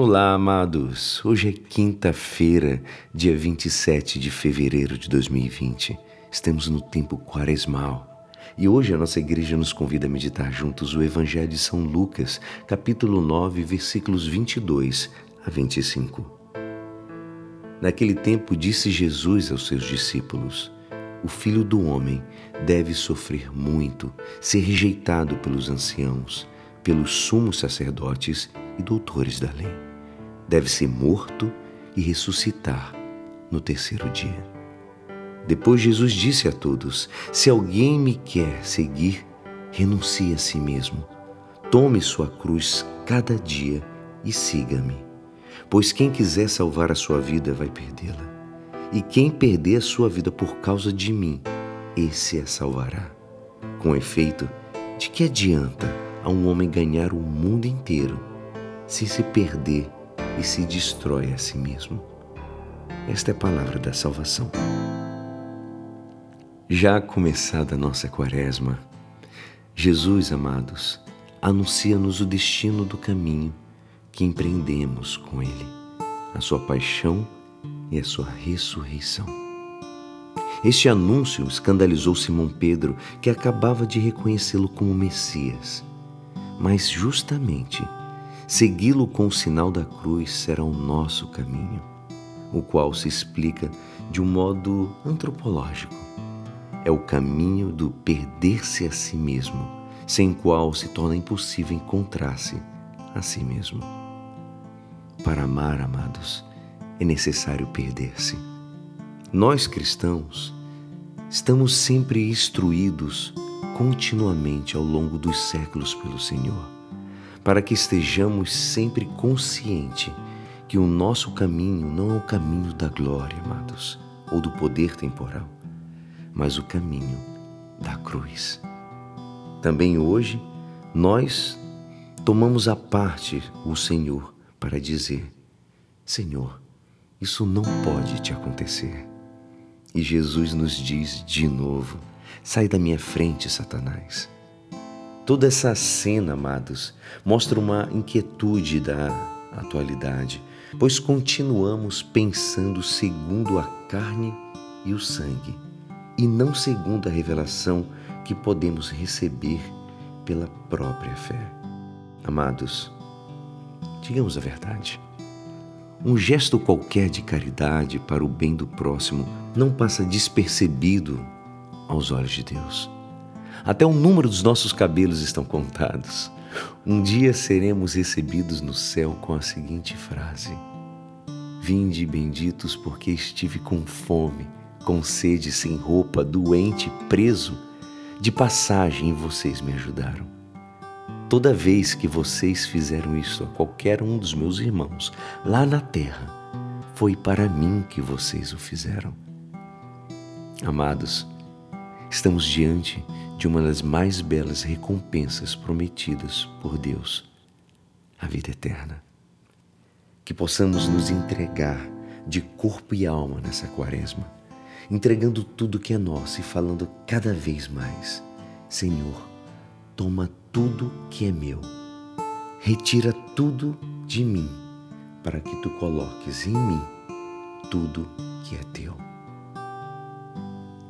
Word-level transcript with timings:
Olá, 0.00 0.32
amados. 0.32 1.24
Hoje 1.24 1.48
é 1.48 1.52
quinta-feira, 1.52 2.80
dia 3.12 3.36
27 3.36 4.20
de 4.20 4.30
fevereiro 4.30 4.96
de 4.96 5.08
2020. 5.08 5.98
Estamos 6.30 6.68
no 6.68 6.80
tempo 6.80 7.18
quaresmal. 7.18 8.30
E 8.56 8.68
hoje 8.68 8.94
a 8.94 8.96
nossa 8.96 9.18
igreja 9.18 9.56
nos 9.56 9.72
convida 9.72 10.06
a 10.06 10.08
meditar 10.08 10.52
juntos 10.52 10.94
o 10.94 11.02
Evangelho 11.02 11.48
de 11.48 11.58
São 11.58 11.80
Lucas, 11.80 12.40
capítulo 12.68 13.20
9, 13.20 13.64
versículos 13.64 14.24
22 14.24 15.10
a 15.44 15.50
25. 15.50 16.24
Naquele 17.82 18.14
tempo 18.14 18.56
disse 18.56 18.92
Jesus 18.92 19.50
aos 19.50 19.66
seus 19.66 19.82
discípulos: 19.82 20.70
O 21.24 21.28
filho 21.28 21.64
do 21.64 21.84
homem 21.84 22.22
deve 22.64 22.94
sofrer 22.94 23.50
muito, 23.50 24.14
ser 24.40 24.60
rejeitado 24.60 25.38
pelos 25.38 25.68
anciãos, 25.68 26.46
pelos 26.84 27.10
sumos 27.10 27.58
sacerdotes 27.58 28.48
e 28.78 28.82
doutores 28.84 29.40
da 29.40 29.50
lei 29.50 29.87
deve 30.48 30.68
ser 30.70 30.88
morto 30.88 31.52
e 31.94 32.00
ressuscitar 32.00 32.94
no 33.50 33.60
terceiro 33.60 34.08
dia. 34.10 34.42
Depois 35.46 35.80
Jesus 35.80 36.12
disse 36.12 36.48
a 36.48 36.52
todos: 36.52 37.08
Se 37.32 37.50
alguém 37.50 37.98
me 37.98 38.14
quer 38.14 38.64
seguir, 38.64 39.26
renuncie 39.70 40.34
a 40.34 40.38
si 40.38 40.58
mesmo. 40.58 41.06
Tome 41.70 42.00
sua 42.00 42.28
cruz 42.28 42.84
cada 43.04 43.36
dia 43.36 43.82
e 44.24 44.32
siga-me. 44.32 44.96
Pois 45.68 45.92
quem 45.92 46.10
quiser 46.10 46.48
salvar 46.48 46.90
a 46.90 46.94
sua 46.94 47.20
vida 47.20 47.52
vai 47.52 47.68
perdê-la. 47.68 48.28
E 48.92 49.02
quem 49.02 49.30
perder 49.30 49.76
a 49.76 49.80
sua 49.82 50.08
vida 50.08 50.30
por 50.30 50.56
causa 50.56 50.90
de 50.90 51.12
mim, 51.12 51.42
esse 51.94 52.38
a 52.38 52.46
salvará. 52.46 53.10
Com 53.78 53.94
efeito, 53.94 54.48
de 54.98 55.10
que 55.10 55.24
adianta 55.24 55.86
a 56.24 56.30
um 56.30 56.48
homem 56.48 56.70
ganhar 56.70 57.12
o 57.12 57.20
mundo 57.20 57.66
inteiro 57.66 58.18
se 58.86 59.06
se 59.06 59.22
perder 59.22 59.90
e 60.38 60.44
se 60.44 60.64
destrói 60.64 61.32
a 61.32 61.38
si 61.38 61.58
mesmo. 61.58 62.00
Esta 63.08 63.32
é 63.32 63.34
a 63.34 63.36
palavra 63.36 63.78
da 63.78 63.92
salvação. 63.92 64.50
Já 66.68 67.00
começada 67.00 67.74
a 67.74 67.78
nossa 67.78 68.08
quaresma, 68.08 68.78
Jesus, 69.74 70.32
amados, 70.32 71.00
anuncia-nos 71.40 72.20
o 72.20 72.26
destino 72.26 72.84
do 72.84 72.96
caminho 72.96 73.54
que 74.12 74.24
empreendemos 74.24 75.16
com 75.16 75.42
Ele, 75.42 75.66
a 76.34 76.40
sua 76.40 76.60
paixão 76.60 77.26
e 77.90 77.98
a 77.98 78.04
sua 78.04 78.28
ressurreição. 78.28 79.26
Este 80.64 80.88
anúncio 80.88 81.46
escandalizou 81.46 82.14
Simão 82.14 82.48
Pedro, 82.48 82.96
que 83.22 83.30
acabava 83.30 83.86
de 83.86 83.98
reconhecê-lo 83.98 84.68
como 84.68 84.92
Messias. 84.92 85.84
Mas 86.58 86.88
justamente 86.88 87.82
Segui-lo 88.48 89.06
com 89.06 89.26
o 89.26 89.30
sinal 89.30 89.70
da 89.70 89.84
cruz 89.84 90.32
será 90.32 90.64
o 90.64 90.72
nosso 90.72 91.28
caminho, 91.28 91.82
o 92.50 92.62
qual 92.62 92.94
se 92.94 93.06
explica 93.06 93.70
de 94.10 94.22
um 94.22 94.24
modo 94.24 94.90
antropológico. 95.04 95.94
É 96.82 96.90
o 96.90 96.96
caminho 96.96 97.70
do 97.70 97.90
perder-se 97.90 98.86
a 98.86 98.90
si 98.90 99.16
mesmo, 99.16 99.68
sem 100.06 100.32
qual 100.32 100.72
se 100.72 100.88
torna 100.88 101.14
impossível 101.14 101.76
encontrar-se 101.76 102.56
a 103.14 103.20
si 103.20 103.44
mesmo. 103.44 103.82
Para 105.22 105.42
amar, 105.42 105.82
amados, 105.82 106.42
é 106.98 107.04
necessário 107.04 107.66
perder-se. 107.66 108.38
Nós 109.30 109.66
cristãos 109.66 110.54
estamos 111.28 111.76
sempre 111.76 112.30
instruídos 112.30 113.34
continuamente 113.76 114.74
ao 114.74 114.82
longo 114.82 115.18
dos 115.18 115.38
séculos 115.38 115.92
pelo 115.92 116.18
Senhor 116.18 116.77
para 117.48 117.62
que 117.62 117.72
estejamos 117.72 118.54
sempre 118.54 119.06
conscientes 119.16 120.12
que 120.68 120.76
o 120.76 120.86
nosso 120.86 121.30
caminho 121.30 121.88
não 121.88 122.10
é 122.10 122.18
o 122.18 122.20
caminho 122.20 122.74
da 122.74 122.88
glória, 122.88 123.38
amados, 123.42 123.98
ou 124.30 124.38
do 124.38 124.50
poder 124.50 124.94
temporal, 124.94 125.48
mas 126.34 126.58
o 126.58 126.62
caminho 126.62 127.18
da 127.80 127.96
cruz. 127.96 128.60
Também 129.62 129.96
hoje, 129.96 130.38
nós 130.94 131.58
tomamos 132.22 132.68
a 132.68 132.76
parte 132.76 133.42
o 133.64 133.74
Senhor 133.74 134.34
para 134.60 134.78
dizer: 134.78 135.32
Senhor, 136.04 136.60
isso 137.18 137.46
não 137.46 137.62
pode 137.82 138.20
te 138.20 138.30
acontecer. 138.30 139.08
E 139.94 140.02
Jesus 140.02 140.52
nos 140.52 140.76
diz 140.76 141.24
de 141.24 141.48
novo: 141.48 141.98
Sai 142.42 142.68
da 142.68 142.78
minha 142.78 142.98
frente, 142.98 143.48
Satanás. 143.48 144.28
Toda 145.28 145.46
essa 145.46 145.74
cena, 145.74 146.32
amados, 146.32 146.94
mostra 147.22 147.60
uma 147.60 147.86
inquietude 147.92 148.80
da 148.80 149.08
atualidade, 149.58 150.42
pois 150.78 150.98
continuamos 150.98 152.02
pensando 152.02 152.82
segundo 152.82 153.58
a 153.58 153.64
carne 153.90 154.32
e 154.86 154.94
o 154.94 154.98
sangue, 154.98 155.54
e 156.16 156.26
não 156.26 156.54
segundo 156.54 157.10
a 157.10 157.12
revelação 157.12 157.84
que 158.24 158.34
podemos 158.34 158.88
receber 158.88 159.60
pela 160.24 160.48
própria 160.70 161.14
fé. 161.14 161.52
Amados, 162.24 162.90
digamos 164.00 164.38
a 164.38 164.40
verdade. 164.40 164.98
Um 166.02 166.16
gesto 166.16 166.58
qualquer 166.58 167.10
de 167.10 167.20
caridade 167.20 167.98
para 167.98 168.24
o 168.24 168.28
bem 168.28 168.56
do 168.56 168.66
próximo 168.66 169.28
não 169.54 169.70
passa 169.70 170.06
despercebido 170.06 171.20
aos 171.86 172.10
olhos 172.10 172.30
de 172.30 172.44
Deus. 172.44 172.88
Até 173.68 173.84
o 173.84 173.92
número 173.92 174.30
dos 174.30 174.42
nossos 174.42 174.72
cabelos 174.72 175.20
estão 175.20 175.44
contados. 175.44 176.30
Um 176.86 177.02
dia 177.02 177.34
seremos 177.34 177.92
recebidos 177.92 178.62
no 178.62 178.72
céu 178.72 179.18
com 179.20 179.34
a 179.34 179.42
seguinte 179.42 179.94
frase: 179.94 180.56
Vinde 181.60 182.06
benditos, 182.06 182.74
porque 182.74 183.10
estive 183.10 183.58
com 183.58 183.84
fome, 183.84 184.48
com 184.86 185.02
sede, 185.02 185.52
sem 185.52 185.76
roupa, 185.76 186.24
doente, 186.24 186.90
preso, 187.10 187.58
de 188.18 188.32
passagem 188.32 189.12
vocês 189.12 189.60
me 189.60 189.74
ajudaram. 189.74 190.26
Toda 191.28 191.52
vez 191.52 191.92
que 191.92 192.08
vocês 192.08 192.64
fizeram 192.64 193.18
isso 193.18 193.44
a 193.44 193.48
qualquer 193.48 194.02
um 194.02 194.16
dos 194.16 194.32
meus 194.32 194.60
irmãos 194.60 195.12
lá 195.44 195.66
na 195.66 195.82
terra, 195.82 196.26
foi 196.94 197.14
para 197.14 197.46
mim 197.46 197.84
que 197.86 198.00
vocês 198.00 198.54
o 198.54 198.56
fizeram. 198.56 199.12
Amados, 200.64 201.26
estamos 202.10 202.44
diante 202.44 203.04
de 203.36 203.46
uma 203.46 203.62
das 203.62 203.82
mais 203.82 204.20
belas 204.20 204.62
recompensas 204.62 205.54
prometidas 205.54 206.48
por 206.60 206.78
Deus, 206.78 207.30
a 208.18 208.26
vida 208.26 208.50
eterna. 208.50 209.02
Que 210.24 210.34
possamos 210.34 210.88
nos 210.88 211.10
entregar 211.10 211.78
de 212.26 212.40
corpo 212.40 212.94
e 212.94 213.06
alma 213.06 213.40
nessa 213.40 213.66
quaresma, 213.68 214.30
entregando 214.90 215.42
tudo 215.44 215.78
que 215.78 215.94
é 215.94 215.98
nosso 215.98 216.40
e 216.40 216.42
falando 216.42 216.88
cada 217.06 217.32
vez 217.32 217.68
mais: 217.68 218.22
Senhor, 218.68 219.28
toma 219.96 220.30
tudo 220.52 220.92
que 221.10 221.26
é 221.26 221.32
meu, 221.32 221.60
retira 222.60 223.12
tudo 223.12 223.78
de 224.06 224.24
mim, 224.24 224.48
para 225.22 225.40
que 225.40 225.56
tu 225.62 225.70
coloques 225.78 226.46
em 226.46 226.52
mim 226.52 226.82
tudo 227.70 228.08
que 228.44 228.56
é 228.56 228.62
teu. 228.72 229.07